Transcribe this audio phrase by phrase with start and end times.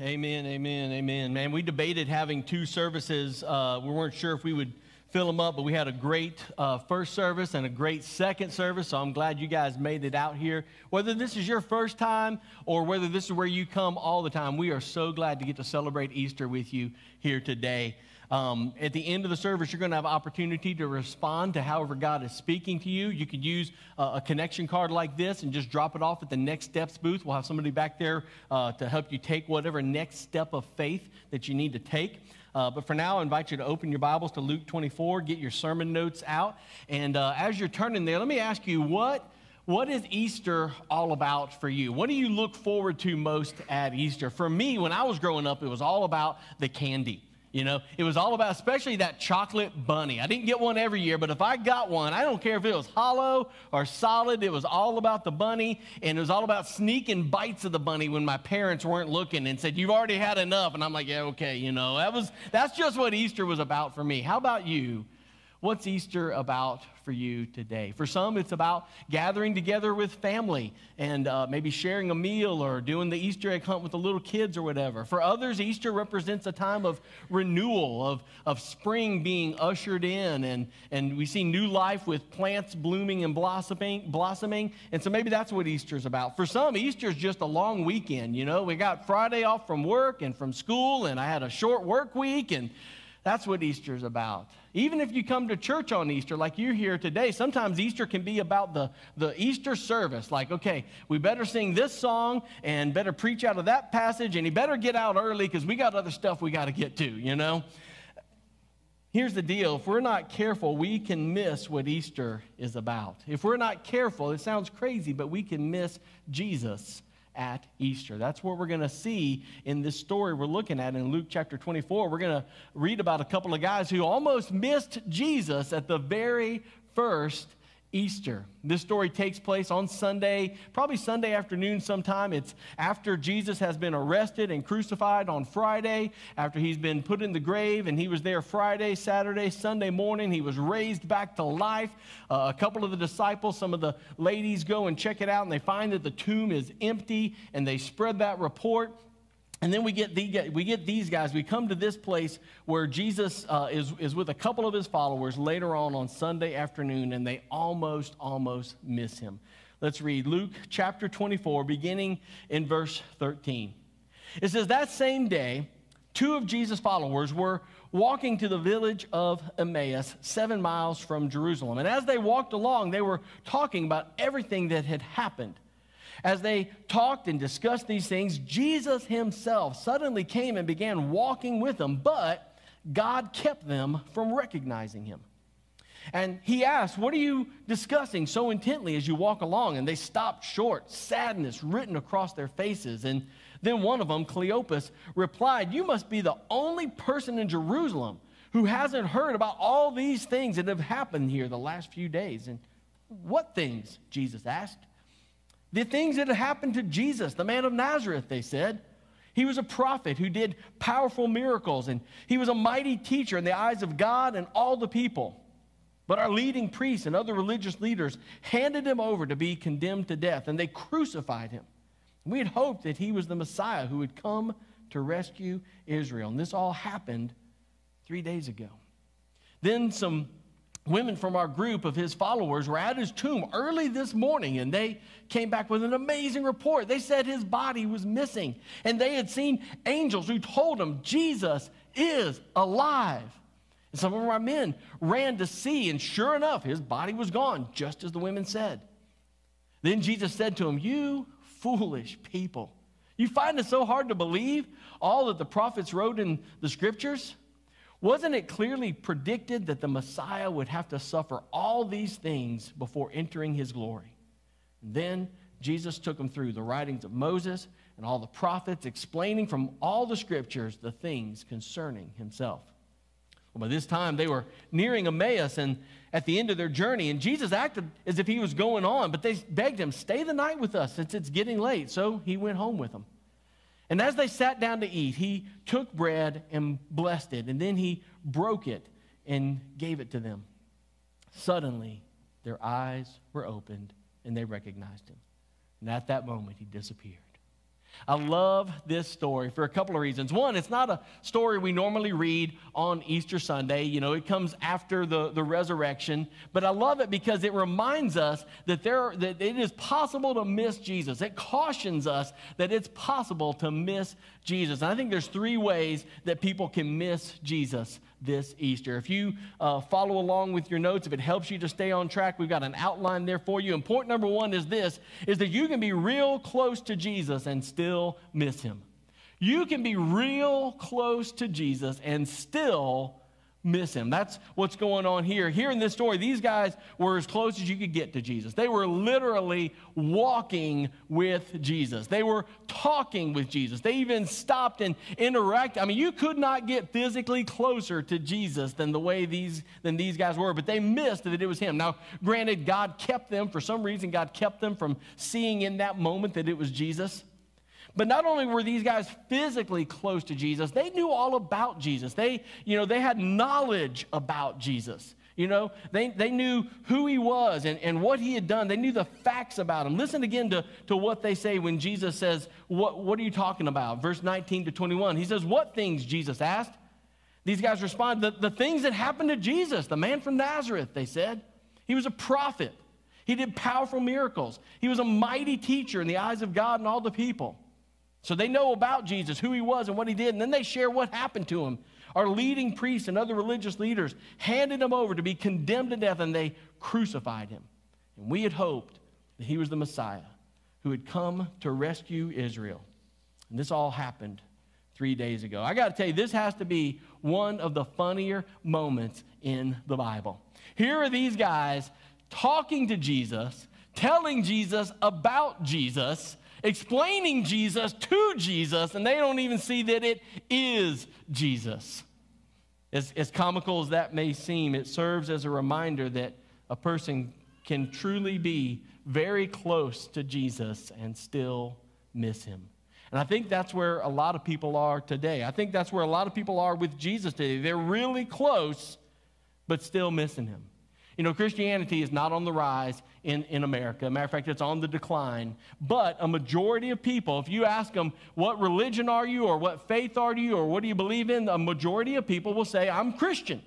[0.00, 1.34] Amen, amen, amen.
[1.34, 3.44] Man, we debated having two services.
[3.44, 4.72] Uh, we weren't sure if we would
[5.10, 8.50] fill them up, but we had a great uh, first service and a great second
[8.50, 8.88] service.
[8.88, 10.64] So I'm glad you guys made it out here.
[10.88, 14.30] Whether this is your first time or whether this is where you come all the
[14.30, 17.94] time, we are so glad to get to celebrate Easter with you here today.
[18.30, 21.62] Um, at the end of the service, you're going to have opportunity to respond to
[21.62, 23.08] however God is speaking to you.
[23.08, 26.30] You could use uh, a connection card like this and just drop it off at
[26.30, 27.24] the Next Steps booth.
[27.24, 31.08] We'll have somebody back there uh, to help you take whatever next step of faith
[31.32, 32.20] that you need to take.
[32.54, 35.38] Uh, but for now, I invite you to open your Bibles to Luke 24, get
[35.38, 36.56] your sermon notes out.
[36.88, 39.28] And uh, as you're turning there, let me ask you what,
[39.64, 41.92] what is Easter all about for you?
[41.92, 44.30] What do you look forward to most at Easter?
[44.30, 47.22] For me, when I was growing up, it was all about the candy.
[47.52, 50.20] You know, it was all about, especially that chocolate bunny.
[50.20, 52.64] I didn't get one every year, but if I got one, I don't care if
[52.64, 56.44] it was hollow or solid, it was all about the bunny, and it was all
[56.44, 60.16] about sneaking bites of the bunny when my parents weren't looking and said, You've already
[60.16, 60.74] had enough.
[60.74, 63.96] And I'm like, Yeah, okay, you know, that was that's just what Easter was about
[63.96, 64.20] for me.
[64.20, 65.04] How about you?
[65.60, 67.92] What's Easter about for you today?
[67.94, 72.80] For some, it's about gathering together with family and uh, maybe sharing a meal or
[72.80, 75.04] doing the Easter egg hunt with the little kids or whatever.
[75.04, 80.66] For others, Easter represents a time of renewal, of, of spring being ushered in, and,
[80.92, 84.72] and we see new life with plants blooming and blossoming, blossoming.
[84.92, 86.36] And so maybe that's what Easter is about.
[86.36, 88.34] For some, Easter is just a long weekend.
[88.34, 91.50] You know, we got Friday off from work and from school, and I had a
[91.50, 92.70] short work week, and
[93.22, 94.48] that's what Easter is about.
[94.72, 98.22] Even if you come to church on Easter, like you're here today, sometimes Easter can
[98.22, 100.32] be about the, the Easter service.
[100.32, 104.46] Like, okay, we better sing this song and better preach out of that passage, and
[104.46, 107.04] he better get out early because we got other stuff we got to get to,
[107.04, 107.62] you know?
[109.12, 113.16] Here's the deal if we're not careful, we can miss what Easter is about.
[113.26, 115.98] If we're not careful, it sounds crazy, but we can miss
[116.30, 117.02] Jesus
[117.34, 118.18] at Easter.
[118.18, 121.56] That's what we're going to see in this story we're looking at in Luke chapter
[121.56, 122.08] 24.
[122.08, 125.98] We're going to read about a couple of guys who almost missed Jesus at the
[125.98, 126.62] very
[126.94, 127.48] first
[127.92, 128.44] Easter.
[128.62, 132.32] This story takes place on Sunday, probably Sunday afternoon sometime.
[132.32, 137.32] It's after Jesus has been arrested and crucified on Friday, after he's been put in
[137.32, 140.30] the grave, and he was there Friday, Saturday, Sunday morning.
[140.30, 141.90] He was raised back to life.
[142.30, 145.42] Uh, a couple of the disciples, some of the ladies go and check it out,
[145.42, 148.92] and they find that the tomb is empty, and they spread that report.
[149.62, 151.34] And then we get, the, we get these guys.
[151.34, 154.86] We come to this place where Jesus uh, is, is with a couple of his
[154.86, 159.38] followers later on on Sunday afternoon, and they almost, almost miss him.
[159.82, 163.74] Let's read Luke chapter 24, beginning in verse 13.
[164.40, 165.68] It says, That same day,
[166.14, 167.60] two of Jesus' followers were
[167.92, 171.76] walking to the village of Emmaus, seven miles from Jerusalem.
[171.76, 175.54] And as they walked along, they were talking about everything that had happened.
[176.22, 181.78] As they talked and discussed these things, Jesus himself suddenly came and began walking with
[181.78, 182.58] them, but
[182.92, 185.20] God kept them from recognizing him.
[186.12, 189.76] And he asked, What are you discussing so intently as you walk along?
[189.76, 193.04] And they stopped short, sadness written across their faces.
[193.04, 193.26] And
[193.62, 198.18] then one of them, Cleopas, replied, You must be the only person in Jerusalem
[198.52, 202.48] who hasn't heard about all these things that have happened here the last few days.
[202.48, 202.58] And
[203.08, 203.98] what things?
[204.10, 204.78] Jesus asked.
[205.72, 208.82] The things that had happened to Jesus, the man of Nazareth, they said.
[209.32, 213.44] He was a prophet who did powerful miracles, and he was a mighty teacher in
[213.44, 215.40] the eyes of God and all the people.
[216.08, 220.16] But our leading priests and other religious leaders handed him over to be condemned to
[220.16, 221.62] death, and they crucified him.
[222.24, 224.54] We had hoped that he was the Messiah who would come
[224.90, 226.30] to rescue Israel.
[226.30, 227.32] And this all happened
[228.06, 228.68] three days ago.
[229.62, 230.28] Then some
[230.86, 234.72] women from our group of his followers were at his tomb early this morning and
[234.72, 236.88] they came back with an amazing report.
[236.88, 241.70] They said his body was missing and they had seen angels who told them Jesus
[241.94, 243.22] is alive.
[243.92, 247.68] And some of our men ran to see, and sure enough, his body was gone,
[247.72, 248.80] just as the women said.
[249.82, 251.26] Then Jesus said to them, You
[251.58, 252.72] foolish people,
[253.16, 254.66] you find it so hard to believe
[255.00, 257.34] all that the prophets wrote in the scriptures?
[258.00, 263.10] Wasn't it clearly predicted that the Messiah would have to suffer all these things before
[263.12, 264.14] entering his glory?
[264.82, 265.28] And then
[265.60, 267.68] Jesus took them through the writings of Moses
[267.98, 272.62] and all the prophets, explaining from all the scriptures the things concerning himself.
[273.52, 275.76] Well, by this time, they were nearing Emmaus and
[276.12, 279.10] at the end of their journey, and Jesus acted as if he was going on,
[279.10, 281.90] but they begged him, Stay the night with us since it's getting late.
[281.90, 283.04] So he went home with them.
[283.90, 287.76] And as they sat down to eat, he took bread and blessed it, and then
[287.76, 288.88] he broke it
[289.26, 290.44] and gave it to them.
[291.32, 292.02] Suddenly,
[292.44, 293.92] their eyes were opened
[294.24, 295.16] and they recognized him.
[295.80, 297.18] And at that moment, he disappeared.
[298.08, 300.32] I love this story for a couple of reasons.
[300.32, 303.84] One, it's not a story we normally read on Easter Sunday.
[303.84, 306.26] You know, it comes after the, the resurrection.
[306.52, 310.44] But I love it because it reminds us that, there, that it is possible to
[310.44, 311.20] miss Jesus.
[311.20, 314.82] It cautions us that it's possible to miss Jesus.
[314.82, 318.96] And I think there's three ways that people can miss Jesus this Easter.
[318.96, 322.08] If you uh, follow along with your notes, if it helps you to stay on
[322.08, 323.74] track, we've got an outline there for you.
[323.74, 327.46] And point number one is this, is that you can be real close to Jesus
[327.46, 328.82] and still miss him.
[329.38, 333.19] You can be real close to Jesus and still
[333.62, 334.10] miss him.
[334.10, 335.50] That's what's going on here.
[335.50, 338.54] Here in this story, these guys were as close as you could get to Jesus.
[338.54, 342.06] They were literally walking with Jesus.
[342.06, 343.80] They were talking with Jesus.
[343.80, 345.82] They even stopped and interacted.
[345.82, 349.96] I mean, you could not get physically closer to Jesus than the way these than
[349.96, 351.76] these guys were, but they missed that it was him.
[351.76, 355.98] Now, granted, God kept them for some reason God kept them from seeing in that
[355.98, 357.24] moment that it was Jesus.
[358.00, 362.14] But not only were these guys physically close to Jesus, they knew all about Jesus.
[362.14, 365.14] They, you know, they had knowledge about Jesus.
[365.36, 368.68] You know, they, they knew who he was and, and what he had done.
[368.68, 369.98] They knew the facts about him.
[369.98, 373.68] Listen again to, to what they say when Jesus says, what, what are you talking
[373.68, 374.00] about?
[374.00, 375.18] Verse 19 to 21.
[375.18, 376.02] He says, What things?
[376.02, 376.72] Jesus asked.
[377.44, 381.04] These guys respond, the, the things that happened to Jesus, the man from Nazareth, they
[381.04, 381.42] said.
[381.86, 382.72] He was a prophet.
[383.26, 384.58] He did powerful miracles.
[384.80, 387.58] He was a mighty teacher in the eyes of God and all the people.
[388.22, 390.62] So they know about Jesus, who he was, and what he did, and then they
[390.62, 391.78] share what happened to him.
[392.14, 396.20] Our leading priests and other religious leaders handed him over to be condemned to death,
[396.20, 397.62] and they crucified him.
[398.16, 398.98] And we had hoped
[399.38, 400.20] that he was the Messiah
[400.82, 402.82] who had come to rescue Israel.
[403.48, 404.42] And this all happened
[404.94, 405.62] three days ago.
[405.62, 409.76] I got to tell you, this has to be one of the funnier moments in
[409.86, 410.40] the Bible.
[410.74, 411.90] Here are these guys
[412.28, 419.58] talking to Jesus, telling Jesus about Jesus explaining Jesus to Jesus, and they don't even
[419.58, 422.02] see that it is Jesus.
[422.92, 426.34] As, as comical as that may seem, it serves as a reminder that
[426.68, 427.32] a person
[427.64, 431.76] can truly be very close to Jesus and still
[432.12, 432.68] miss him.
[433.12, 435.44] And I think that's where a lot of people are today.
[435.44, 437.60] I think that's where a lot of people are with Jesus today.
[437.60, 438.98] They're really close,
[439.66, 440.62] but still missing him.
[441.16, 444.08] You know, Christianity is not on the rise in, in America.
[444.10, 445.56] Matter of fact, it's on the decline.
[445.80, 449.86] But a majority of people, if you ask them, what religion are you, or what
[449.88, 452.88] faith are you, or what do you believe in, a majority of people will say,
[452.88, 453.62] I'm Christian.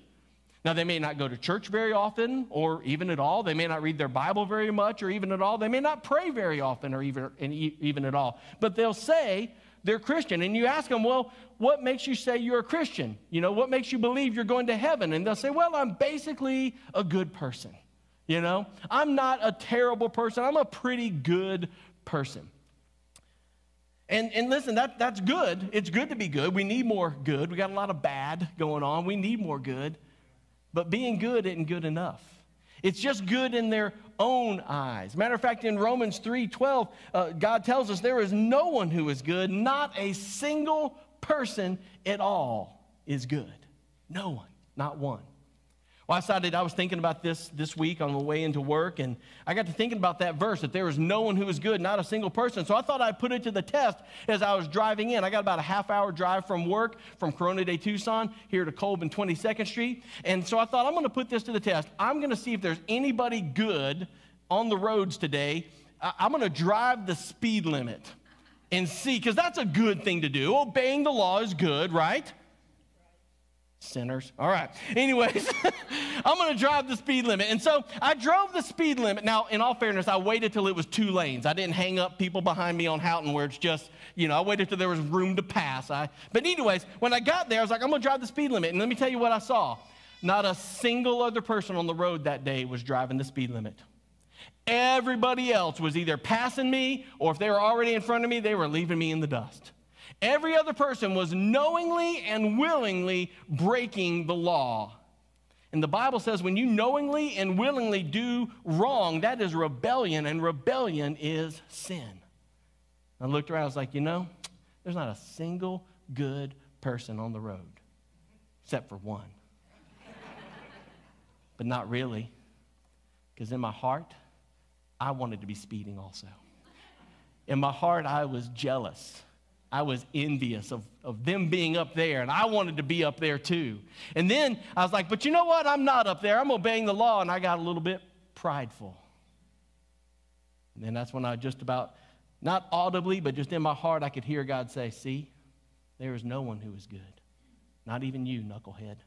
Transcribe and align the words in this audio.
Now, 0.64 0.72
they 0.72 0.84
may 0.84 0.98
not 0.98 1.18
go 1.18 1.28
to 1.28 1.36
church 1.36 1.68
very 1.68 1.92
often 1.92 2.46
or 2.48 2.82
even 2.84 3.10
at 3.10 3.20
all. 3.20 3.42
They 3.42 3.52
may 3.52 3.66
not 3.66 3.82
read 3.82 3.98
their 3.98 4.08
Bible 4.08 4.46
very 4.46 4.70
much 4.70 5.02
or 5.02 5.10
even 5.10 5.30
at 5.30 5.42
all. 5.42 5.58
They 5.58 5.68
may 5.68 5.80
not 5.80 6.02
pray 6.02 6.30
very 6.30 6.62
often 6.62 6.94
or 6.94 7.02
even, 7.02 7.30
even 7.38 8.06
at 8.06 8.14
all. 8.14 8.40
But 8.60 8.74
they'll 8.74 8.94
say, 8.94 9.52
they're 9.84 9.98
Christian. 9.98 10.40
And 10.40 10.56
you 10.56 10.64
ask 10.64 10.88
them, 10.88 11.04
well, 11.04 11.32
what 11.58 11.82
makes 11.82 12.06
you 12.06 12.14
say 12.14 12.38
you're 12.38 12.60
a 12.60 12.64
Christian? 12.64 13.18
You 13.28 13.42
know, 13.42 13.52
what 13.52 13.68
makes 13.68 13.92
you 13.92 13.98
believe 13.98 14.34
you're 14.34 14.44
going 14.44 14.68
to 14.68 14.76
heaven? 14.76 15.12
And 15.12 15.26
they'll 15.26 15.36
say, 15.36 15.50
well, 15.50 15.76
I'm 15.76 15.92
basically 16.00 16.74
a 16.94 17.04
good 17.04 17.34
person. 17.34 17.76
You 18.26 18.40
know, 18.40 18.66
I'm 18.90 19.14
not 19.14 19.40
a 19.42 19.52
terrible 19.52 20.08
person, 20.08 20.44
I'm 20.44 20.56
a 20.56 20.64
pretty 20.64 21.10
good 21.10 21.68
person. 22.04 22.48
And, 24.08 24.32
and 24.34 24.50
listen, 24.50 24.74
that, 24.74 24.98
that's 24.98 25.20
good. 25.20 25.70
It's 25.72 25.88
good 25.88 26.10
to 26.10 26.16
be 26.16 26.28
good. 26.28 26.54
We 26.54 26.62
need 26.62 26.84
more 26.84 27.16
good. 27.24 27.50
We 27.50 27.56
got 27.56 27.70
a 27.70 27.74
lot 27.74 27.88
of 27.88 28.02
bad 28.02 28.48
going 28.58 28.82
on. 28.82 29.06
We 29.06 29.16
need 29.16 29.40
more 29.40 29.58
good. 29.58 29.96
But 30.74 30.90
being 30.90 31.18
good 31.18 31.46
isn't 31.46 31.64
good 31.64 31.86
enough. 31.86 32.22
It's 32.82 33.00
just 33.00 33.24
good 33.24 33.54
in 33.54 33.70
their 33.70 33.94
own 34.18 34.60
eyes. 34.60 35.16
Matter 35.16 35.34
of 35.34 35.40
fact, 35.40 35.64
in 35.64 35.78
Romans 35.78 36.18
3 36.18 36.48
12, 36.48 36.88
uh, 37.14 37.30
God 37.30 37.64
tells 37.64 37.90
us 37.90 38.00
there 38.00 38.20
is 38.20 38.32
no 38.32 38.68
one 38.68 38.90
who 38.90 39.08
is 39.08 39.22
good, 39.22 39.50
not 39.50 39.92
a 39.96 40.12
single 40.12 40.98
person 41.22 41.78
at 42.04 42.20
all 42.20 42.84
is 43.06 43.24
good. 43.24 43.54
No 44.10 44.30
one, 44.30 44.48
not 44.76 44.98
one. 44.98 45.22
Well, 46.06 46.18
I 46.18 46.20
decided 46.20 46.54
I 46.54 46.60
was 46.60 46.74
thinking 46.74 46.98
about 46.98 47.22
this 47.22 47.50
this 47.54 47.78
week 47.78 48.02
on 48.02 48.12
the 48.12 48.18
way 48.18 48.42
into 48.42 48.60
work, 48.60 48.98
and 48.98 49.16
I 49.46 49.54
got 49.54 49.64
to 49.66 49.72
thinking 49.72 49.96
about 49.96 50.18
that 50.18 50.34
verse 50.34 50.60
that 50.60 50.70
there 50.70 50.86
is 50.86 50.98
no 50.98 51.22
one 51.22 51.34
who 51.34 51.48
is 51.48 51.58
good, 51.58 51.80
not 51.80 51.98
a 51.98 52.04
single 52.04 52.28
person. 52.28 52.66
So 52.66 52.76
I 52.76 52.82
thought 52.82 53.00
I'd 53.00 53.18
put 53.18 53.32
it 53.32 53.42
to 53.44 53.50
the 53.50 53.62
test 53.62 53.98
as 54.28 54.42
I 54.42 54.54
was 54.54 54.68
driving 54.68 55.10
in. 55.12 55.24
I 55.24 55.30
got 55.30 55.40
about 55.40 55.58
a 55.58 55.62
half 55.62 55.88
hour 55.88 56.12
drive 56.12 56.46
from 56.46 56.68
work 56.68 56.98
from 57.18 57.32
Corona 57.32 57.64
de 57.64 57.78
Tucson 57.78 58.34
here 58.48 58.66
to 58.66 58.72
Kolb 58.72 59.00
and 59.00 59.10
22nd 59.10 59.66
Street. 59.66 60.04
And 60.26 60.46
so 60.46 60.58
I 60.58 60.66
thought 60.66 60.84
I'm 60.84 60.92
going 60.92 61.04
to 61.04 61.10
put 61.10 61.30
this 61.30 61.42
to 61.44 61.52
the 61.52 61.60
test. 61.60 61.88
I'm 61.98 62.18
going 62.18 62.30
to 62.30 62.36
see 62.36 62.52
if 62.52 62.60
there's 62.60 62.80
anybody 62.86 63.40
good 63.40 64.06
on 64.50 64.68
the 64.68 64.76
roads 64.76 65.16
today. 65.16 65.66
I'm 66.02 66.32
going 66.32 66.42
to 66.42 66.50
drive 66.50 67.06
the 67.06 67.14
speed 67.14 67.64
limit 67.64 68.12
and 68.70 68.86
see, 68.86 69.18
because 69.18 69.36
that's 69.36 69.56
a 69.56 69.64
good 69.64 70.04
thing 70.04 70.20
to 70.20 70.28
do. 70.28 70.54
Oh, 70.54 70.62
Obeying 70.62 71.04
the 71.04 71.12
law 71.12 71.38
is 71.40 71.54
good, 71.54 71.92
right? 71.92 72.30
Sinners. 73.84 74.32
All 74.38 74.48
right. 74.48 74.70
Anyways, 74.96 75.48
I'm 76.24 76.36
going 76.36 76.52
to 76.52 76.58
drive 76.58 76.88
the 76.88 76.96
speed 76.96 77.26
limit. 77.26 77.48
And 77.50 77.60
so 77.60 77.84
I 78.00 78.14
drove 78.14 78.52
the 78.52 78.62
speed 78.62 78.98
limit. 78.98 79.24
Now, 79.24 79.46
in 79.50 79.60
all 79.60 79.74
fairness, 79.74 80.08
I 80.08 80.16
waited 80.16 80.52
till 80.52 80.66
it 80.66 80.74
was 80.74 80.86
two 80.86 81.10
lanes. 81.10 81.46
I 81.46 81.52
didn't 81.52 81.74
hang 81.74 81.98
up 81.98 82.18
people 82.18 82.40
behind 82.40 82.76
me 82.76 82.86
on 82.86 82.98
Houghton 83.00 83.32
where 83.32 83.44
it's 83.44 83.58
just, 83.58 83.90
you 84.14 84.28
know, 84.28 84.38
I 84.38 84.40
waited 84.40 84.68
till 84.68 84.78
there 84.78 84.88
was 84.88 85.00
room 85.00 85.36
to 85.36 85.42
pass. 85.42 85.90
I, 85.90 86.08
but, 86.32 86.44
anyways, 86.44 86.84
when 86.98 87.12
I 87.12 87.20
got 87.20 87.48
there, 87.48 87.60
I 87.60 87.62
was 87.62 87.70
like, 87.70 87.82
I'm 87.82 87.90
going 87.90 88.02
to 88.02 88.08
drive 88.08 88.20
the 88.20 88.26
speed 88.26 88.50
limit. 88.50 88.70
And 88.70 88.78
let 88.78 88.88
me 88.88 88.94
tell 88.94 89.08
you 89.08 89.18
what 89.18 89.32
I 89.32 89.38
saw. 89.38 89.76
Not 90.22 90.44
a 90.44 90.54
single 90.54 91.22
other 91.22 91.42
person 91.42 91.76
on 91.76 91.86
the 91.86 91.94
road 91.94 92.24
that 92.24 92.44
day 92.44 92.64
was 92.64 92.82
driving 92.82 93.18
the 93.18 93.24
speed 93.24 93.50
limit. 93.50 93.74
Everybody 94.66 95.52
else 95.52 95.78
was 95.78 95.96
either 95.96 96.16
passing 96.16 96.70
me, 96.70 97.04
or 97.18 97.32
if 97.32 97.38
they 97.38 97.50
were 97.50 97.60
already 97.60 97.92
in 97.92 98.00
front 98.00 98.24
of 98.24 98.30
me, 98.30 98.40
they 98.40 98.54
were 98.54 98.66
leaving 98.66 98.98
me 98.98 99.10
in 99.10 99.20
the 99.20 99.26
dust. 99.26 99.72
Every 100.24 100.56
other 100.56 100.72
person 100.72 101.14
was 101.14 101.34
knowingly 101.34 102.20
and 102.22 102.58
willingly 102.58 103.30
breaking 103.46 104.26
the 104.26 104.34
law. 104.34 104.96
And 105.70 105.82
the 105.82 105.88
Bible 105.88 106.18
says 106.18 106.42
when 106.42 106.56
you 106.56 106.64
knowingly 106.64 107.34
and 107.36 107.58
willingly 107.58 108.02
do 108.02 108.50
wrong, 108.64 109.20
that 109.20 109.42
is 109.42 109.54
rebellion, 109.54 110.24
and 110.24 110.42
rebellion 110.42 111.18
is 111.20 111.60
sin. 111.68 112.22
I 113.20 113.26
looked 113.26 113.50
around, 113.50 113.62
I 113.62 113.66
was 113.66 113.76
like, 113.76 113.92
you 113.92 114.00
know, 114.00 114.26
there's 114.82 114.96
not 114.96 115.14
a 115.14 115.20
single 115.20 115.84
good 116.14 116.54
person 116.80 117.20
on 117.20 117.34
the 117.34 117.40
road, 117.40 117.80
except 118.64 118.88
for 118.88 118.96
one. 118.96 119.28
but 121.58 121.66
not 121.66 121.90
really, 121.90 122.32
because 123.34 123.52
in 123.52 123.60
my 123.60 123.72
heart, 123.72 124.14
I 124.98 125.10
wanted 125.10 125.42
to 125.42 125.46
be 125.46 125.54
speeding 125.54 125.98
also. 125.98 126.28
In 127.46 127.58
my 127.58 127.72
heart, 127.72 128.06
I 128.06 128.24
was 128.24 128.48
jealous 128.48 129.20
I 129.74 129.82
was 129.82 130.06
envious 130.14 130.70
of, 130.70 130.84
of 131.02 131.24
them 131.24 131.48
being 131.48 131.76
up 131.76 131.96
there, 131.96 132.22
and 132.22 132.30
I 132.30 132.44
wanted 132.44 132.76
to 132.76 132.84
be 132.84 133.02
up 133.02 133.18
there 133.18 133.40
too. 133.40 133.80
And 134.14 134.30
then 134.30 134.56
I 134.76 134.84
was 134.84 134.92
like, 134.92 135.08
but 135.08 135.24
you 135.24 135.32
know 135.32 135.46
what? 135.46 135.66
I'm 135.66 135.84
not 135.84 136.06
up 136.06 136.22
there. 136.22 136.38
I'm 136.38 136.52
obeying 136.52 136.86
the 136.86 136.94
law, 136.94 137.20
and 137.22 137.28
I 137.28 137.40
got 137.40 137.58
a 137.58 137.60
little 137.60 137.80
bit 137.80 138.00
prideful. 138.36 138.96
And 140.76 140.84
then 140.84 140.94
that's 140.94 141.12
when 141.12 141.24
I 141.24 141.34
just 141.34 141.60
about 141.60 141.96
Not 142.40 142.68
audibly, 142.70 143.18
but 143.18 143.34
just 143.34 143.52
in 143.52 143.62
my 143.62 143.74
heart, 143.74 144.04
I 144.04 144.10
could 144.10 144.22
hear 144.22 144.44
God 144.44 144.70
say, 144.70 144.90
See, 144.90 145.32
there 145.98 146.14
is 146.14 146.22
no 146.22 146.40
one 146.40 146.60
who 146.60 146.72
is 146.76 146.86
good, 146.86 147.00
not 147.84 148.04
even 148.04 148.26
you, 148.26 148.42
knucklehead. 148.42 148.98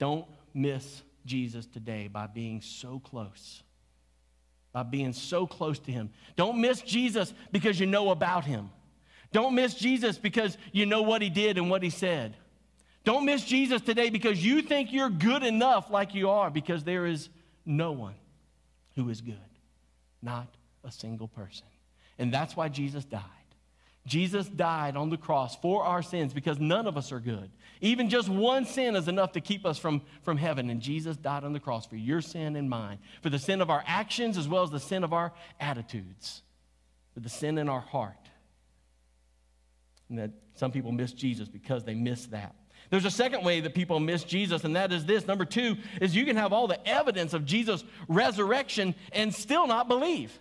Don't 0.00 0.26
miss 0.52 1.02
Jesus 1.24 1.66
today 1.66 2.08
by 2.08 2.26
being 2.26 2.60
so 2.60 2.98
close, 2.98 3.62
by 4.74 4.82
being 4.82 5.12
so 5.14 5.46
close 5.46 5.78
to 5.78 5.92
Him. 5.92 6.10
Don't 6.36 6.60
miss 6.60 6.82
Jesus 6.82 7.32
because 7.52 7.80
you 7.80 7.86
know 7.86 8.10
about 8.10 8.44
Him. 8.44 8.70
Don't 9.32 9.54
miss 9.54 9.74
Jesus 9.74 10.18
because 10.18 10.58
you 10.72 10.84
know 10.84 11.00
what 11.00 11.22
He 11.22 11.30
did 11.30 11.56
and 11.56 11.70
what 11.70 11.82
He 11.82 11.90
said. 11.90 12.36
Don't 13.04 13.24
miss 13.24 13.44
Jesus 13.44 13.80
today 13.80 14.10
because 14.10 14.44
you 14.44 14.62
think 14.62 14.92
you're 14.92 15.10
good 15.10 15.44
enough 15.44 15.90
like 15.90 16.14
you 16.14 16.28
are, 16.28 16.50
because 16.50 16.84
there 16.84 17.06
is 17.06 17.28
no 17.64 17.92
one 17.92 18.14
who 18.96 19.08
is 19.10 19.20
good, 19.20 19.38
not 20.20 20.48
a 20.82 20.90
single 20.90 21.28
person. 21.28 21.66
And 22.18 22.32
that's 22.32 22.56
why 22.56 22.68
Jesus 22.68 23.04
died. 23.04 23.22
Jesus 24.06 24.46
died 24.48 24.96
on 24.96 25.08
the 25.08 25.16
cross 25.16 25.56
for 25.56 25.82
our 25.82 26.02
sins 26.02 26.34
because 26.34 26.58
none 26.58 26.86
of 26.86 26.96
us 26.96 27.10
are 27.10 27.20
good. 27.20 27.50
Even 27.80 28.10
just 28.10 28.28
one 28.28 28.66
sin 28.66 28.96
is 28.96 29.08
enough 29.08 29.32
to 29.32 29.40
keep 29.40 29.64
us 29.64 29.78
from, 29.78 30.02
from 30.22 30.36
heaven. 30.36 30.68
And 30.68 30.80
Jesus 30.80 31.16
died 31.16 31.42
on 31.42 31.54
the 31.54 31.60
cross 31.60 31.86
for 31.86 31.96
your 31.96 32.20
sin 32.20 32.54
and 32.56 32.68
mine, 32.68 32.98
for 33.22 33.30
the 33.30 33.38
sin 33.38 33.62
of 33.62 33.70
our 33.70 33.82
actions 33.86 34.36
as 34.36 34.46
well 34.46 34.62
as 34.62 34.70
the 34.70 34.80
sin 34.80 35.04
of 35.04 35.14
our 35.14 35.32
attitudes, 35.58 36.42
for 37.14 37.20
the 37.20 37.30
sin 37.30 37.56
in 37.56 37.68
our 37.68 37.80
heart. 37.80 38.28
And 40.10 40.18
that 40.18 40.32
some 40.54 40.70
people 40.70 40.92
miss 40.92 41.12
Jesus 41.12 41.48
because 41.48 41.84
they 41.84 41.94
miss 41.94 42.26
that. 42.26 42.54
There's 42.90 43.06
a 43.06 43.10
second 43.10 43.42
way 43.42 43.60
that 43.60 43.74
people 43.74 43.98
miss 44.00 44.22
Jesus, 44.22 44.64
and 44.64 44.76
that 44.76 44.92
is 44.92 45.06
this. 45.06 45.26
Number 45.26 45.46
two 45.46 45.76
is 46.02 46.14
you 46.14 46.26
can 46.26 46.36
have 46.36 46.52
all 46.52 46.66
the 46.66 46.86
evidence 46.86 47.32
of 47.32 47.46
Jesus' 47.46 47.82
resurrection 48.08 48.94
and 49.12 49.34
still 49.34 49.66
not 49.66 49.88
believe. 49.88 50.38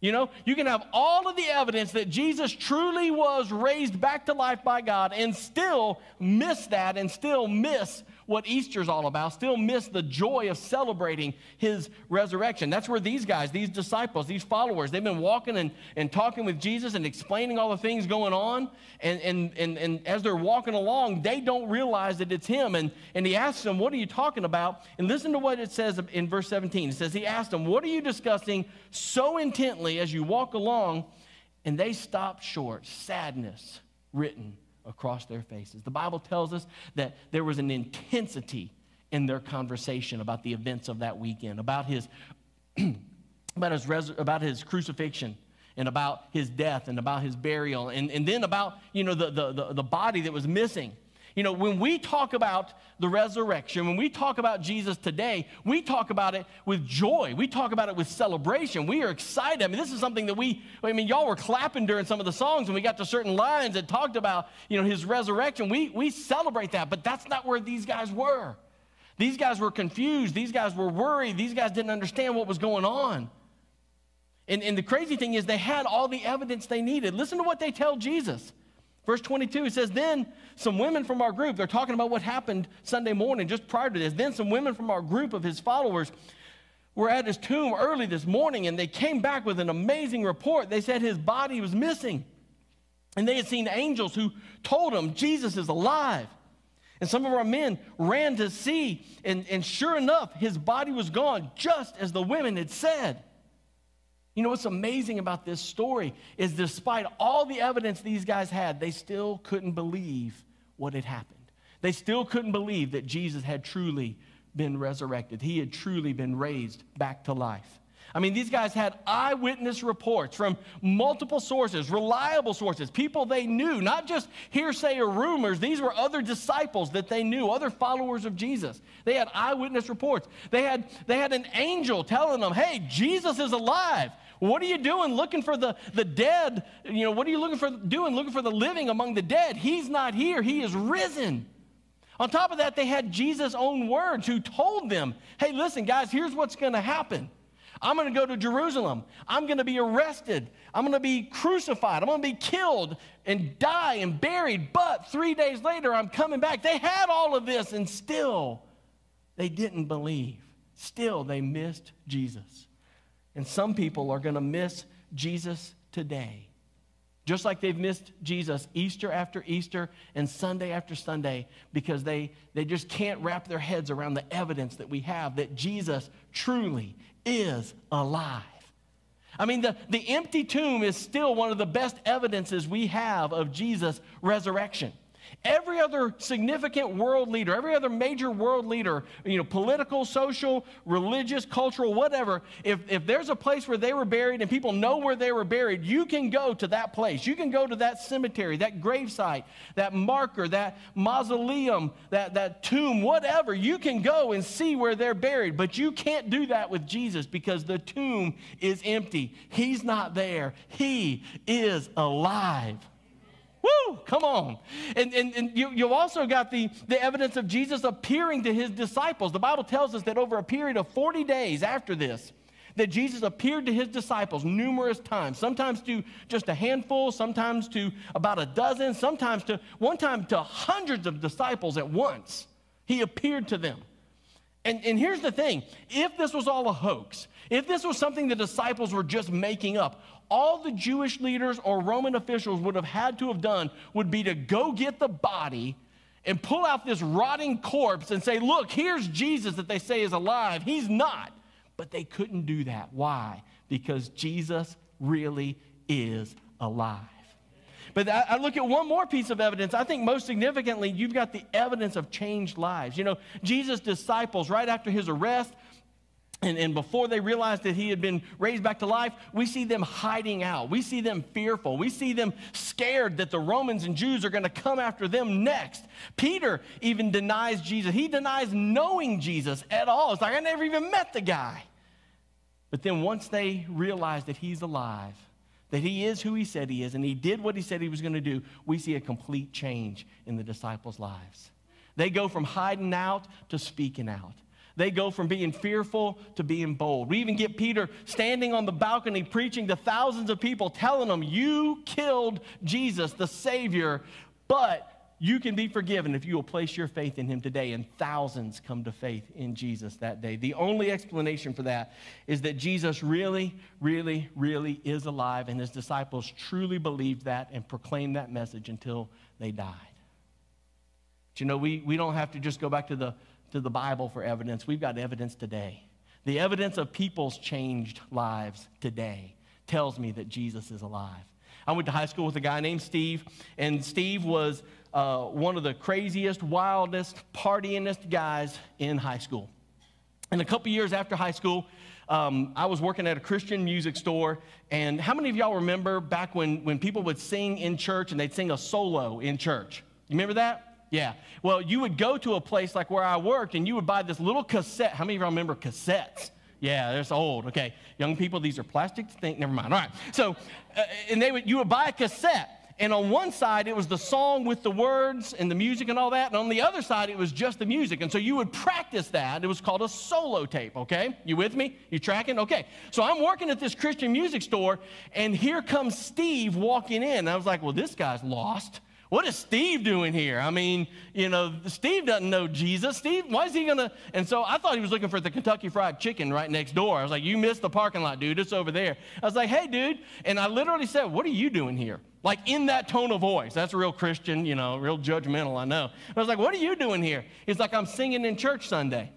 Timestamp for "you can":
0.46-0.66, 195.84-196.28, 197.26-197.50, 203.54-204.02, 305.22-305.54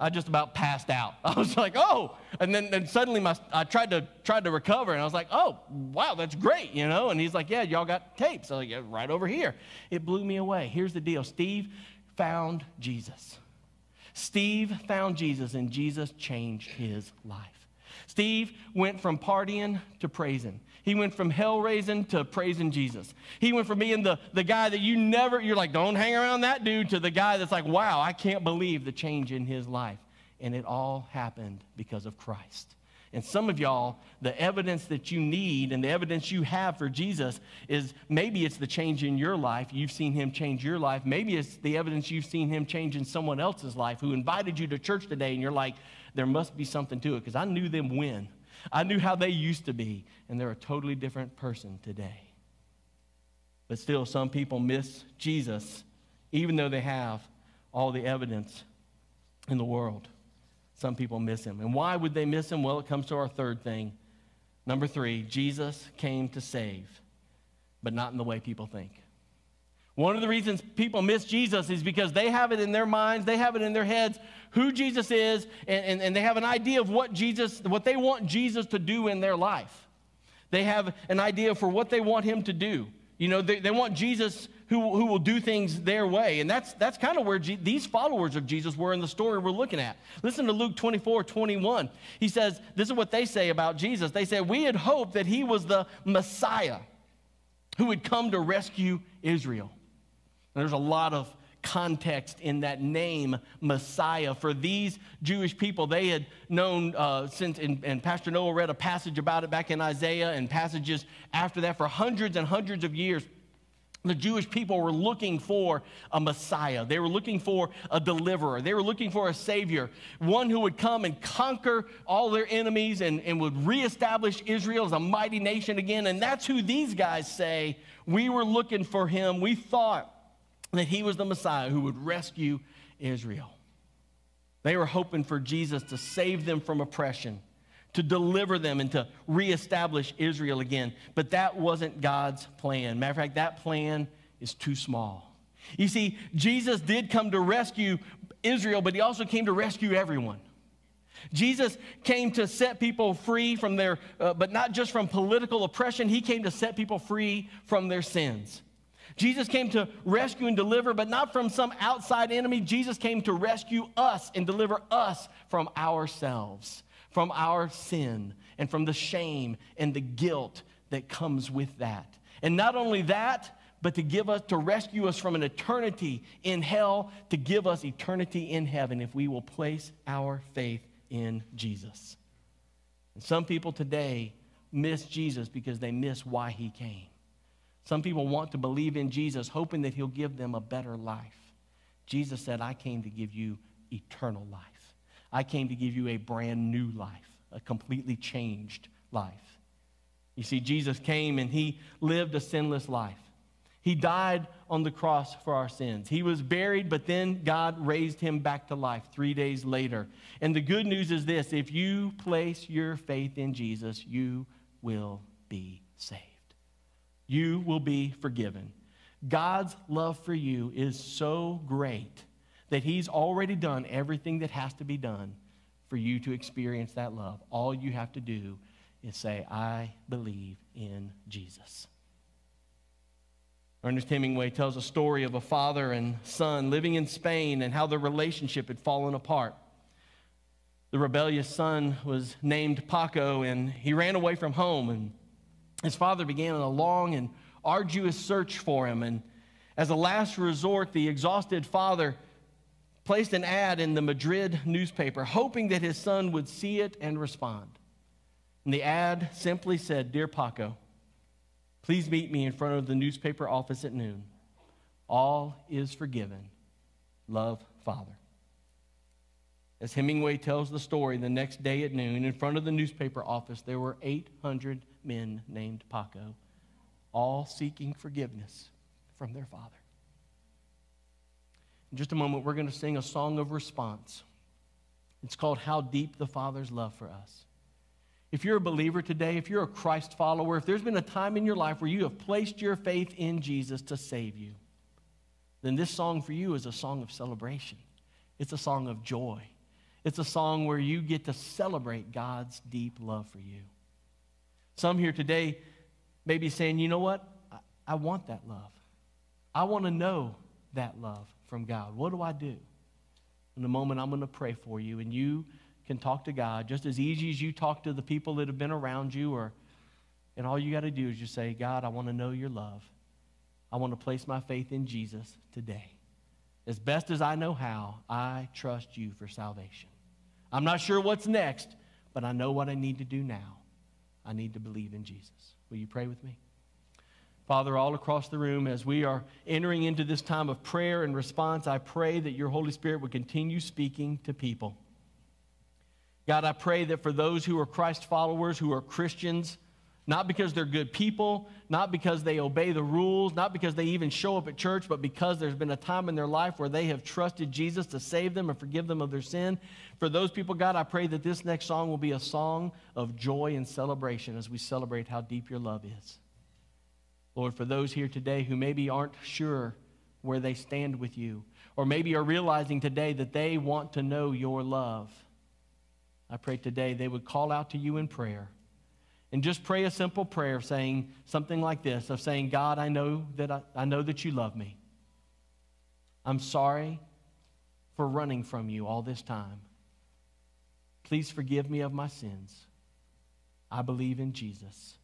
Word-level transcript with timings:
I 0.00 0.08
just 0.08 0.28
about 0.28 0.54
passed 0.54 0.88
out. 0.88 1.14
I 1.24 1.34
was 1.34 1.56
like, 1.56 1.74
oh. 1.76 2.16
And 2.40 2.54
then, 2.54 2.70
then 2.70 2.86
suddenly 2.86 3.20
my, 3.20 3.36
I 3.52 3.64
tried 3.64 3.90
to, 3.90 4.08
tried 4.24 4.44
to 4.44 4.50
recover, 4.50 4.92
and 4.92 5.00
I 5.00 5.04
was 5.04 5.12
like, 5.12 5.28
oh, 5.30 5.58
wow, 5.70 6.14
that's 6.14 6.34
great, 6.34 6.72
you 6.72 6.88
know? 6.88 7.10
And 7.10 7.20
he's 7.20 7.34
like, 7.34 7.50
yeah, 7.50 7.62
y'all 7.62 7.84
got 7.84 8.16
tapes. 8.16 8.50
I 8.50 8.54
was 8.54 8.62
like, 8.62 8.70
yeah, 8.70 8.80
right 8.88 9.10
over 9.10 9.28
here. 9.28 9.54
It 9.90 10.04
blew 10.06 10.24
me 10.24 10.36
away. 10.36 10.68
Here's 10.68 10.94
the 10.94 11.00
deal 11.00 11.22
Steve 11.22 11.68
found 12.16 12.64
Jesus. 12.78 13.38
Steve 14.14 14.72
found 14.88 15.16
Jesus, 15.16 15.54
and 15.54 15.70
Jesus 15.70 16.12
changed 16.12 16.70
his 16.70 17.12
life. 17.24 17.68
Steve 18.06 18.52
went 18.74 19.00
from 19.00 19.18
partying 19.18 19.80
to 20.00 20.08
praising. 20.08 20.60
He 20.82 20.94
went 20.94 21.14
from 21.14 21.30
hell 21.30 21.60
raising 21.60 22.04
to 22.06 22.24
praising 22.24 22.70
Jesus. 22.70 23.12
He 23.38 23.52
went 23.52 23.66
from 23.66 23.78
being 23.78 24.02
the, 24.02 24.18
the 24.32 24.44
guy 24.44 24.68
that 24.68 24.80
you 24.80 24.96
never, 24.96 25.40
you're 25.40 25.56
like, 25.56 25.72
don't 25.72 25.94
hang 25.94 26.14
around 26.14 26.42
that 26.42 26.64
dude, 26.64 26.90
to 26.90 27.00
the 27.00 27.10
guy 27.10 27.36
that's 27.36 27.52
like, 27.52 27.66
wow, 27.66 28.00
I 28.00 28.12
can't 28.12 28.44
believe 28.44 28.84
the 28.84 28.92
change 28.92 29.32
in 29.32 29.44
his 29.44 29.68
life. 29.68 29.98
And 30.40 30.54
it 30.54 30.64
all 30.64 31.08
happened 31.12 31.62
because 31.76 32.06
of 32.06 32.16
Christ. 32.16 32.74
And 33.12 33.24
some 33.24 33.50
of 33.50 33.58
y'all, 33.58 33.98
the 34.22 34.40
evidence 34.40 34.84
that 34.84 35.10
you 35.10 35.20
need 35.20 35.72
and 35.72 35.82
the 35.82 35.88
evidence 35.88 36.30
you 36.30 36.42
have 36.42 36.78
for 36.78 36.88
Jesus 36.88 37.40
is 37.66 37.92
maybe 38.08 38.44
it's 38.46 38.56
the 38.56 38.68
change 38.68 39.02
in 39.02 39.18
your 39.18 39.36
life. 39.36 39.68
You've 39.72 39.90
seen 39.90 40.12
him 40.12 40.30
change 40.30 40.64
your 40.64 40.78
life. 40.78 41.04
Maybe 41.04 41.36
it's 41.36 41.56
the 41.56 41.76
evidence 41.76 42.10
you've 42.10 42.24
seen 42.24 42.48
him 42.48 42.66
change 42.66 42.94
in 42.94 43.04
someone 43.04 43.40
else's 43.40 43.74
life 43.74 44.00
who 44.00 44.12
invited 44.12 44.60
you 44.60 44.68
to 44.68 44.78
church 44.78 45.08
today 45.08 45.32
and 45.32 45.42
you're 45.42 45.50
like, 45.50 45.74
there 46.14 46.26
must 46.26 46.56
be 46.56 46.64
something 46.64 47.00
to 47.00 47.16
it 47.16 47.20
because 47.20 47.34
I 47.34 47.44
knew 47.44 47.68
them 47.68 47.96
when. 47.96 48.28
I 48.72 48.82
knew 48.82 48.98
how 48.98 49.16
they 49.16 49.28
used 49.28 49.66
to 49.66 49.72
be, 49.72 50.04
and 50.28 50.40
they're 50.40 50.50
a 50.50 50.56
totally 50.56 50.94
different 50.94 51.36
person 51.36 51.78
today. 51.82 52.20
But 53.68 53.78
still, 53.78 54.04
some 54.04 54.30
people 54.30 54.58
miss 54.58 55.04
Jesus, 55.18 55.84
even 56.32 56.56
though 56.56 56.68
they 56.68 56.80
have 56.80 57.22
all 57.72 57.92
the 57.92 58.04
evidence 58.04 58.64
in 59.48 59.58
the 59.58 59.64
world. 59.64 60.08
Some 60.74 60.96
people 60.96 61.20
miss 61.20 61.44
him. 61.44 61.60
And 61.60 61.74
why 61.74 61.94
would 61.94 62.14
they 62.14 62.24
miss 62.24 62.50
him? 62.50 62.62
Well, 62.62 62.78
it 62.78 62.88
comes 62.88 63.06
to 63.06 63.16
our 63.16 63.28
third 63.28 63.62
thing. 63.62 63.92
Number 64.66 64.86
three, 64.86 65.22
Jesus 65.22 65.88
came 65.96 66.28
to 66.30 66.40
save, 66.40 66.88
but 67.82 67.92
not 67.92 68.12
in 68.12 68.18
the 68.18 68.24
way 68.24 68.40
people 68.40 68.66
think. 68.66 68.90
One 70.00 70.14
of 70.14 70.22
the 70.22 70.28
reasons 70.28 70.62
people 70.76 71.02
miss 71.02 71.26
Jesus 71.26 71.68
is 71.68 71.82
because 71.82 72.10
they 72.14 72.30
have 72.30 72.52
it 72.52 72.60
in 72.60 72.72
their 72.72 72.86
minds, 72.86 73.26
they 73.26 73.36
have 73.36 73.54
it 73.54 73.60
in 73.60 73.74
their 73.74 73.84
heads 73.84 74.18
who 74.52 74.72
Jesus 74.72 75.10
is, 75.10 75.46
and, 75.68 75.84
and, 75.84 76.00
and, 76.00 76.16
they 76.16 76.22
have 76.22 76.38
an 76.38 76.44
idea 76.44 76.80
of 76.80 76.88
what 76.88 77.12
Jesus, 77.12 77.60
what 77.60 77.84
they 77.84 77.96
want 77.96 78.24
Jesus 78.24 78.64
to 78.66 78.78
do 78.78 79.08
in 79.08 79.20
their 79.20 79.36
life. 79.36 79.86
They 80.50 80.64
have 80.64 80.94
an 81.10 81.20
idea 81.20 81.54
for 81.54 81.68
what 81.68 81.90
they 81.90 82.00
want 82.00 82.24
him 82.24 82.42
to 82.44 82.52
do. 82.54 82.86
You 83.18 83.28
know, 83.28 83.42
they, 83.42 83.60
they 83.60 83.70
want 83.70 83.92
Jesus 83.92 84.48
who, 84.70 84.96
who 84.96 85.04
will 85.04 85.18
do 85.18 85.38
things 85.38 85.82
their 85.82 86.06
way. 86.06 86.40
And 86.40 86.48
that's, 86.48 86.72
that's 86.72 86.96
kind 86.96 87.18
of 87.18 87.26
where 87.26 87.38
G- 87.38 87.58
these 87.62 87.84
followers 87.84 88.36
of 88.36 88.46
Jesus 88.46 88.78
were 88.78 88.94
in 88.94 89.02
the 89.02 89.06
story 89.06 89.38
we're 89.38 89.50
looking 89.50 89.80
at. 89.80 89.98
Listen 90.22 90.46
to 90.46 90.52
Luke 90.52 90.76
24, 90.76 91.24
21. 91.24 91.90
He 92.18 92.28
says, 92.28 92.58
This 92.74 92.88
is 92.88 92.94
what 92.94 93.10
they 93.10 93.26
say 93.26 93.50
about 93.50 93.76
Jesus. 93.76 94.12
They 94.12 94.24
said, 94.24 94.48
We 94.48 94.62
had 94.62 94.76
hoped 94.76 95.12
that 95.12 95.26
he 95.26 95.44
was 95.44 95.66
the 95.66 95.86
Messiah 96.06 96.78
who 97.76 97.84
would 97.86 98.02
come 98.02 98.30
to 98.30 98.40
rescue 98.40 99.00
Israel. 99.22 99.70
There's 100.54 100.72
a 100.72 100.76
lot 100.76 101.14
of 101.14 101.34
context 101.62 102.40
in 102.40 102.60
that 102.60 102.82
name, 102.82 103.36
Messiah. 103.60 104.34
For 104.34 104.54
these 104.54 104.98
Jewish 105.22 105.56
people, 105.56 105.86
they 105.86 106.08
had 106.08 106.26
known 106.48 106.94
uh, 106.96 107.26
since, 107.28 107.58
and, 107.58 107.84
and 107.84 108.02
Pastor 108.02 108.30
Noah 108.30 108.52
read 108.52 108.70
a 108.70 108.74
passage 108.74 109.18
about 109.18 109.44
it 109.44 109.50
back 109.50 109.70
in 109.70 109.80
Isaiah 109.80 110.32
and 110.32 110.48
passages 110.48 111.04
after 111.32 111.60
that 111.62 111.76
for 111.76 111.86
hundreds 111.86 112.36
and 112.36 112.46
hundreds 112.46 112.84
of 112.84 112.94
years. 112.94 113.24
The 114.02 114.14
Jewish 114.14 114.48
people 114.48 114.80
were 114.80 114.92
looking 114.92 115.38
for 115.38 115.82
a 116.10 116.18
Messiah. 116.18 116.86
They 116.86 116.98
were 116.98 117.08
looking 117.08 117.38
for 117.38 117.68
a 117.90 118.00
deliverer. 118.00 118.62
They 118.62 118.72
were 118.72 118.82
looking 118.82 119.10
for 119.10 119.28
a 119.28 119.34
Savior, 119.34 119.90
one 120.18 120.48
who 120.48 120.60
would 120.60 120.78
come 120.78 121.04
and 121.04 121.20
conquer 121.20 121.86
all 122.06 122.30
their 122.30 122.46
enemies 122.48 123.02
and, 123.02 123.20
and 123.20 123.38
would 123.42 123.66
reestablish 123.66 124.42
Israel 124.46 124.86
as 124.86 124.92
a 124.92 124.98
mighty 124.98 125.38
nation 125.38 125.76
again. 125.76 126.06
And 126.06 126.20
that's 126.20 126.46
who 126.46 126.62
these 126.62 126.94
guys 126.94 127.30
say 127.30 127.76
we 128.06 128.30
were 128.30 128.44
looking 128.44 128.84
for 128.84 129.06
him. 129.06 129.38
We 129.38 129.54
thought 129.54 130.10
that 130.72 130.88
he 130.88 131.02
was 131.02 131.16
the 131.16 131.24
Messiah 131.24 131.68
who 131.68 131.80
would 131.82 132.04
rescue 132.04 132.60
Israel. 132.98 133.50
They 134.62 134.76
were 134.76 134.86
hoping 134.86 135.24
for 135.24 135.40
Jesus 135.40 135.82
to 135.84 135.98
save 135.98 136.44
them 136.44 136.60
from 136.60 136.80
oppression, 136.80 137.40
to 137.94 138.02
deliver 138.02 138.58
them, 138.58 138.80
and 138.80 138.92
to 138.92 139.08
reestablish 139.26 140.14
Israel 140.18 140.60
again. 140.60 140.92
But 141.14 141.30
that 141.30 141.56
wasn't 141.56 142.00
God's 142.00 142.46
plan. 142.58 142.98
Matter 142.98 143.10
of 143.12 143.16
fact, 143.16 143.34
that 143.36 143.62
plan 143.62 144.06
is 144.40 144.54
too 144.54 144.74
small. 144.74 145.34
You 145.76 145.88
see, 145.88 146.18
Jesus 146.34 146.80
did 146.80 147.10
come 147.10 147.30
to 147.30 147.40
rescue 147.40 147.98
Israel, 148.42 148.82
but 148.82 148.94
he 148.94 149.00
also 149.00 149.24
came 149.24 149.46
to 149.46 149.52
rescue 149.52 149.92
everyone. 149.94 150.40
Jesus 151.32 151.76
came 152.02 152.30
to 152.32 152.46
set 152.46 152.80
people 152.80 153.14
free 153.14 153.56
from 153.56 153.76
their, 153.76 153.98
uh, 154.18 154.32
but 154.32 154.52
not 154.52 154.72
just 154.72 154.90
from 154.90 155.06
political 155.06 155.64
oppression, 155.64 156.08
he 156.08 156.22
came 156.22 156.44
to 156.44 156.50
set 156.50 156.76
people 156.76 156.98
free 156.98 157.50
from 157.66 157.88
their 157.88 158.02
sins. 158.02 158.62
Jesus 159.20 159.48
came 159.48 159.68
to 159.70 159.86
rescue 160.06 160.46
and 160.46 160.56
deliver, 160.56 160.94
but 160.94 161.06
not 161.06 161.34
from 161.34 161.50
some 161.50 161.74
outside 161.78 162.32
enemy. 162.32 162.58
Jesus 162.62 162.96
came 162.96 163.20
to 163.22 163.34
rescue 163.34 163.86
us 163.94 164.30
and 164.34 164.46
deliver 164.46 164.80
us 164.90 165.28
from 165.50 165.68
ourselves, 165.76 166.82
from 167.10 167.30
our 167.34 167.68
sin, 167.68 168.32
and 168.56 168.70
from 168.70 168.86
the 168.86 168.94
shame 168.94 169.58
and 169.76 169.92
the 169.92 170.00
guilt 170.00 170.62
that 170.88 171.10
comes 171.10 171.50
with 171.50 171.68
that. 171.80 172.14
And 172.40 172.56
not 172.56 172.76
only 172.76 173.02
that, 173.02 173.60
but 173.82 173.96
to 173.96 174.02
give 174.02 174.30
us, 174.30 174.40
to 174.48 174.56
rescue 174.56 175.06
us 175.06 175.18
from 175.18 175.34
an 175.34 175.42
eternity 175.42 176.24
in 176.42 176.62
hell, 176.62 177.12
to 177.28 177.36
give 177.36 177.66
us 177.66 177.84
eternity 177.84 178.50
in 178.50 178.64
heaven 178.64 179.02
if 179.02 179.14
we 179.14 179.28
will 179.28 179.42
place 179.42 179.92
our 180.06 180.40
faith 180.54 180.80
in 181.10 181.44
Jesus. 181.54 182.16
And 183.14 183.22
some 183.22 183.44
people 183.44 183.72
today 183.72 184.32
miss 184.72 185.04
Jesus 185.04 185.50
because 185.50 185.78
they 185.78 185.92
miss 185.92 186.24
why 186.24 186.52
he 186.52 186.70
came. 186.70 187.09
Some 187.84 188.02
people 188.02 188.28
want 188.28 188.52
to 188.52 188.58
believe 188.58 188.96
in 188.96 189.10
Jesus, 189.10 189.48
hoping 189.48 189.82
that 189.82 189.94
he'll 189.94 190.06
give 190.06 190.36
them 190.36 190.54
a 190.54 190.60
better 190.60 190.96
life. 190.96 191.36
Jesus 192.06 192.40
said, 192.40 192.60
I 192.60 192.74
came 192.74 193.02
to 193.02 193.10
give 193.10 193.34
you 193.34 193.58
eternal 193.92 194.46
life. 194.50 194.62
I 195.32 195.42
came 195.42 195.68
to 195.68 195.74
give 195.74 195.94
you 195.94 196.08
a 196.08 196.16
brand 196.16 196.70
new 196.70 196.90
life, 196.90 197.10
a 197.52 197.60
completely 197.60 198.16
changed 198.16 198.88
life. 199.12 199.32
You 200.34 200.42
see, 200.42 200.60
Jesus 200.60 200.98
came 200.98 201.38
and 201.38 201.50
he 201.50 201.78
lived 202.00 202.34
a 202.34 202.40
sinless 202.40 202.88
life. 202.88 203.18
He 203.82 203.94
died 203.94 204.46
on 204.68 204.82
the 204.82 204.90
cross 204.90 205.34
for 205.44 205.54
our 205.54 205.68
sins. 205.68 206.08
He 206.08 206.22
was 206.22 206.42
buried, 206.42 206.88
but 206.88 207.06
then 207.06 207.42
God 207.44 207.86
raised 207.86 208.20
him 208.20 208.40
back 208.40 208.68
to 208.68 208.74
life 208.74 209.04
three 209.12 209.32
days 209.32 209.64
later. 209.64 210.06
And 210.40 210.54
the 210.54 210.60
good 210.60 210.86
news 210.86 211.10
is 211.10 211.24
this 211.24 211.52
if 211.52 211.72
you 211.72 212.12
place 212.18 212.68
your 212.68 212.96
faith 212.96 213.38
in 213.38 213.54
Jesus, 213.54 214.04
you 214.06 214.46
will 214.82 215.22
be 215.48 215.82
saved. 215.96 216.20
You 217.30 217.60
will 217.60 217.78
be 217.78 218.12
forgiven. 218.20 218.72
God's 219.28 219.76
love 219.88 220.18
for 220.24 220.34
you 220.34 220.72
is 220.74 220.98
so 220.98 221.60
great 221.64 222.24
that 222.70 222.82
He's 222.82 223.08
already 223.08 223.54
done 223.54 223.86
everything 223.88 224.40
that 224.40 224.50
has 224.50 224.74
to 224.74 224.84
be 224.84 224.96
done 224.96 225.36
for 225.86 225.96
you 225.96 226.18
to 226.18 226.32
experience 226.32 226.90
that 226.94 227.14
love. 227.14 227.40
All 227.48 227.72
you 227.72 227.92
have 227.92 228.10
to 228.14 228.20
do 228.20 228.58
is 229.04 229.16
say, 229.16 229.46
I 229.48 229.92
believe 230.08 230.56
in 230.74 231.12
Jesus. 231.28 231.86
Ernest 233.84 234.08
Hemingway 234.08 234.50
tells 234.50 234.76
a 234.76 234.82
story 234.82 235.22
of 235.22 235.36
a 235.36 235.40
father 235.40 235.92
and 235.92 236.16
son 236.24 236.68
living 236.68 236.94
in 236.94 237.06
Spain 237.06 237.62
and 237.62 237.72
how 237.72 237.86
their 237.86 238.00
relationship 238.00 238.66
had 238.66 238.80
fallen 238.80 239.14
apart. 239.14 239.54
The 240.90 240.98
rebellious 240.98 241.48
son 241.48 241.96
was 242.04 242.34
named 242.42 242.88
Paco, 242.88 243.42
and 243.42 243.70
he 243.70 243.94
ran 243.94 244.16
away 244.16 244.34
from 244.34 244.52
home. 244.52 244.90
And 244.90 245.12
his 245.82 245.94
father 245.94 246.24
began 246.24 246.54
a 246.54 246.68
long 246.68 247.14
and 247.14 247.30
arduous 247.64 248.16
search 248.16 248.58
for 248.58 248.86
him. 248.86 249.02
And 249.02 249.22
as 249.76 249.90
a 249.90 249.94
last 249.94 250.38
resort, 250.38 250.92
the 250.92 251.08
exhausted 251.08 251.66
father 251.66 252.16
placed 253.04 253.32
an 253.32 253.44
ad 253.44 253.80
in 253.80 253.94
the 253.94 254.02
Madrid 254.02 254.60
newspaper, 254.64 255.24
hoping 255.24 255.68
that 255.68 255.82
his 255.82 255.96
son 255.96 256.32
would 256.32 256.48
see 256.48 256.80
it 256.80 256.96
and 257.00 257.20
respond. 257.20 257.70
And 258.64 258.74
the 258.74 258.82
ad 258.82 259.30
simply 259.32 259.78
said, 259.78 260.12
Dear 260.12 260.28
Paco, 260.28 260.76
Please 261.82 262.10
meet 262.10 262.30
me 262.30 262.44
in 262.44 262.52
front 262.52 262.74
of 262.74 262.86
the 262.86 262.94
newspaper 262.94 263.48
office 263.48 263.84
at 263.84 263.92
noon. 263.92 264.24
All 265.08 265.64
is 265.68 265.92
forgiven. 265.92 266.50
Love, 267.26 267.64
Father. 267.84 268.16
As 269.80 269.94
Hemingway 269.94 270.36
tells 270.36 270.70
the 270.70 270.78
story, 270.78 271.16
the 271.16 271.30
next 271.30 271.62
day 271.62 271.84
at 271.84 271.92
noon, 271.94 272.24
in 272.24 272.32
front 272.32 272.58
of 272.58 272.64
the 272.64 272.70
newspaper 272.70 273.24
office, 273.24 273.62
there 273.62 273.80
were 273.80 273.96
800 274.02 274.82
men 275.04 275.42
named 275.48 275.84
Paco, 275.88 276.34
all 277.12 277.46
seeking 277.46 277.92
forgiveness 277.92 278.68
from 279.18 279.32
their 279.32 279.46
father. 279.46 279.76
In 281.92 281.98
just 281.98 282.12
a 282.12 282.16
moment, 282.16 282.44
we're 282.44 282.54
going 282.54 282.68
to 282.68 282.72
sing 282.72 282.96
a 282.96 283.02
song 283.02 283.38
of 283.38 283.52
response. 283.52 284.22
It's 285.22 285.36
called 285.36 285.58
How 285.58 285.80
Deep 285.80 286.16
the 286.16 286.26
Father's 286.26 286.70
Love 286.70 286.94
for 286.94 287.08
Us. 287.08 287.44
If 288.32 288.44
you're 288.44 288.58
a 288.58 288.60
believer 288.60 289.02
today, 289.02 289.36
if 289.36 289.50
you're 289.50 289.64
a 289.64 289.68
Christ 289.68 290.16
follower, 290.16 290.56
if 290.56 290.64
there's 290.64 290.82
been 290.82 290.96
a 290.96 291.02
time 291.02 291.36
in 291.36 291.44
your 291.44 291.56
life 291.56 291.80
where 291.80 291.90
you 291.90 292.04
have 292.04 292.16
placed 292.18 292.62
your 292.62 292.76
faith 292.76 293.12
in 293.16 293.40
Jesus 293.40 293.82
to 293.82 293.96
save 293.96 294.36
you, 294.36 294.52
then 295.62 295.74
this 295.74 295.90
song 295.90 296.22
for 296.22 296.32
you 296.32 296.54
is 296.54 296.64
a 296.64 296.72
song 296.72 297.02
of 297.02 297.10
celebration. 297.10 297.78
It's 298.38 298.52
a 298.52 298.58
song 298.58 298.86
of 298.88 299.02
joy. 299.02 299.42
It's 300.04 300.18
a 300.18 300.24
song 300.24 300.66
where 300.66 300.78
you 300.78 301.02
get 301.02 301.24
to 301.24 301.32
celebrate 301.32 302.12
God's 302.12 302.60
deep 302.70 302.98
love 303.00 303.28
for 303.30 303.40
you. 303.40 303.62
Some 304.80 304.96
here 304.96 305.12
today 305.12 305.58
may 306.24 306.38
be 306.38 306.48
saying, 306.48 306.78
you 306.78 306.88
know 306.88 307.00
what? 307.00 307.22
I, 307.52 307.58
I 307.86 307.94
want 307.96 308.28
that 308.28 308.40
love. 308.48 308.72
I 309.54 309.64
want 309.64 309.84
to 309.84 309.90
know 309.90 310.36
that 310.72 310.98
love 310.98 311.28
from 311.48 311.66
God. 311.66 311.94
What 311.94 312.12
do 312.12 312.22
I 312.22 312.32
do? 312.32 312.56
In 313.58 313.64
a 313.64 313.68
moment, 313.68 314.00
I'm 314.00 314.08
going 314.08 314.22
to 314.22 314.26
pray 314.26 314.54
for 314.54 314.80
you, 314.80 314.98
and 315.00 315.12
you 315.12 315.44
can 315.86 315.98
talk 315.98 316.24
to 316.24 316.32
God 316.32 316.66
just 316.66 316.86
as 316.86 316.98
easy 316.98 317.28
as 317.28 317.42
you 317.42 317.52
talk 317.52 317.82
to 317.82 317.92
the 317.92 318.00
people 318.00 318.36
that 318.36 318.48
have 318.48 318.56
been 318.56 318.70
around 318.70 319.14
you 319.14 319.34
or 319.34 319.52
and 320.38 320.46
all 320.46 320.58
you 320.58 320.72
got 320.72 320.80
to 320.80 320.90
do 320.90 321.10
is 321.10 321.18
just 321.18 321.34
say, 321.34 321.52
God, 321.52 321.84
I 321.84 321.88
want 321.88 322.06
to 322.06 322.14
know 322.14 322.30
your 322.30 322.48
love. 322.48 322.82
I 323.70 323.76
want 323.76 323.92
to 323.92 324.02
place 324.02 324.26
my 324.26 324.40
faith 324.40 324.72
in 324.72 324.86
Jesus 324.86 325.36
today. 325.52 325.92
As 326.66 326.78
best 326.78 327.10
as 327.10 327.20
I 327.20 327.34
know 327.34 327.52
how, 327.52 327.96
I 328.08 328.48
trust 328.54 328.96
you 328.96 329.12
for 329.18 329.28
salvation. 329.28 329.90
I'm 330.50 330.64
not 330.64 330.80
sure 330.80 330.98
what's 331.02 331.26
next, 331.26 331.68
but 332.14 332.24
I 332.24 332.32
know 332.32 332.52
what 332.52 332.70
I 332.70 332.74
need 332.74 332.98
to 332.98 333.04
do 333.04 333.22
now. 333.22 333.59
I 334.24 334.32
need 334.32 334.54
to 334.54 334.60
believe 334.60 334.94
in 334.94 335.04
Jesus. 335.04 335.30
Will 335.70 335.78
you 335.78 335.86
pray 335.86 336.06
with 336.06 336.22
me? 336.22 336.36
Father, 337.46 337.76
all 337.76 337.94
across 337.94 338.28
the 338.28 338.38
room, 338.38 338.66
as 338.68 338.86
we 338.86 339.02
are 339.02 339.24
entering 339.46 339.82
into 339.82 340.04
this 340.04 340.22
time 340.22 340.48
of 340.48 340.62
prayer 340.62 341.02
and 341.02 341.16
response, 341.16 341.66
I 341.66 341.78
pray 341.78 342.20
that 342.20 342.30
your 342.30 342.48
Holy 342.48 342.70
Spirit 342.70 343.00
would 343.00 343.10
continue 343.10 343.58
speaking 343.58 344.20
to 344.24 344.32
people. 344.32 344.76
God, 346.28 346.44
I 346.44 346.52
pray 346.52 346.84
that 346.84 347.02
for 347.02 347.10
those 347.10 347.44
who 347.44 347.58
are 347.58 347.66
Christ 347.66 348.04
followers, 348.04 348.56
who 348.56 348.72
are 348.72 348.80
Christians, 348.80 349.58
not 350.10 350.26
because 350.26 350.52
they're 350.52 350.64
good 350.64 350.92
people, 350.92 351.48
not 351.68 351.92
because 351.92 352.24
they 352.24 352.40
obey 352.40 352.72
the 352.72 352.82
rules, 352.82 353.32
not 353.32 353.52
because 353.52 353.76
they 353.76 353.84
even 353.84 354.10
show 354.10 354.36
up 354.36 354.48
at 354.48 354.56
church, 354.56 354.88
but 354.88 355.00
because 355.00 355.38
there's 355.38 355.54
been 355.54 355.70
a 355.70 355.76
time 355.76 356.08
in 356.08 356.16
their 356.16 356.26
life 356.26 356.58
where 356.58 356.68
they 356.68 356.86
have 356.86 357.04
trusted 357.04 357.52
Jesus 357.52 357.86
to 357.86 358.00
save 358.00 358.34
them 358.34 358.50
and 358.50 358.58
forgive 358.58 358.88
them 358.88 359.02
of 359.02 359.12
their 359.12 359.22
sin. 359.22 359.56
For 360.00 360.08
those 360.08 360.32
people, 360.32 360.56
God, 360.56 360.74
I 360.74 360.82
pray 360.82 361.06
that 361.06 361.22
this 361.22 361.44
next 361.44 361.66
song 361.66 361.88
will 361.88 361.96
be 361.96 362.10
a 362.10 362.18
song 362.18 362.72
of 362.96 363.14
joy 363.14 363.54
and 363.54 363.68
celebration 363.68 364.36
as 364.36 364.50
we 364.50 364.58
celebrate 364.58 365.06
how 365.06 365.20
deep 365.20 365.48
your 365.48 365.60
love 365.60 365.84
is. 365.84 366.18
Lord, 367.36 367.54
for 367.54 367.64
those 367.64 367.92
here 367.92 368.08
today 368.08 368.42
who 368.42 368.56
maybe 368.56 368.90
aren't 368.90 369.14
sure 369.22 369.76
where 370.22 370.40
they 370.40 370.54
stand 370.54 370.98
with 370.98 371.16
you, 371.16 371.44
or 371.76 371.86
maybe 371.86 372.16
are 372.16 372.24
realizing 372.24 372.80
today 372.80 373.12
that 373.12 373.32
they 373.32 373.58
want 373.58 373.92
to 373.92 374.02
know 374.02 374.32
your 374.32 374.64
love. 374.64 375.08
I 376.28 376.36
pray 376.36 376.56
today 376.56 376.94
they 376.94 377.06
would 377.06 377.24
call 377.24 377.52
out 377.52 377.70
to 377.70 377.78
you 377.78 377.96
in 377.96 378.08
prayer 378.08 378.48
and 379.32 379.42
just 379.42 379.62
pray 379.62 379.84
a 379.84 379.90
simple 379.90 380.24
prayer 380.24 380.60
saying 380.60 381.12
something 381.26 381.60
like 381.60 381.82
this 381.82 382.10
of 382.10 382.20
saying, 382.20 382.50
God, 382.50 382.78
I 382.78 382.88
know 382.88 383.26
that 383.36 383.50
I, 383.50 383.62
I 383.74 383.84
know 383.84 384.02
that 384.02 384.24
you 384.24 384.32
love 384.32 384.56
me. 384.56 384.76
I'm 386.24 386.38
sorry 386.38 387.00
for 387.96 388.06
running 388.06 388.42
from 388.42 388.68
you 388.68 388.86
all 388.86 389.02
this 389.02 389.22
time. 389.22 389.60
Please 391.04 391.30
forgive 391.30 391.70
me 391.70 391.80
of 391.80 391.92
my 391.92 392.08
sins. 392.08 392.66
I 393.70 393.82
believe 393.82 394.20
in 394.20 394.32
Jesus. 394.32 394.99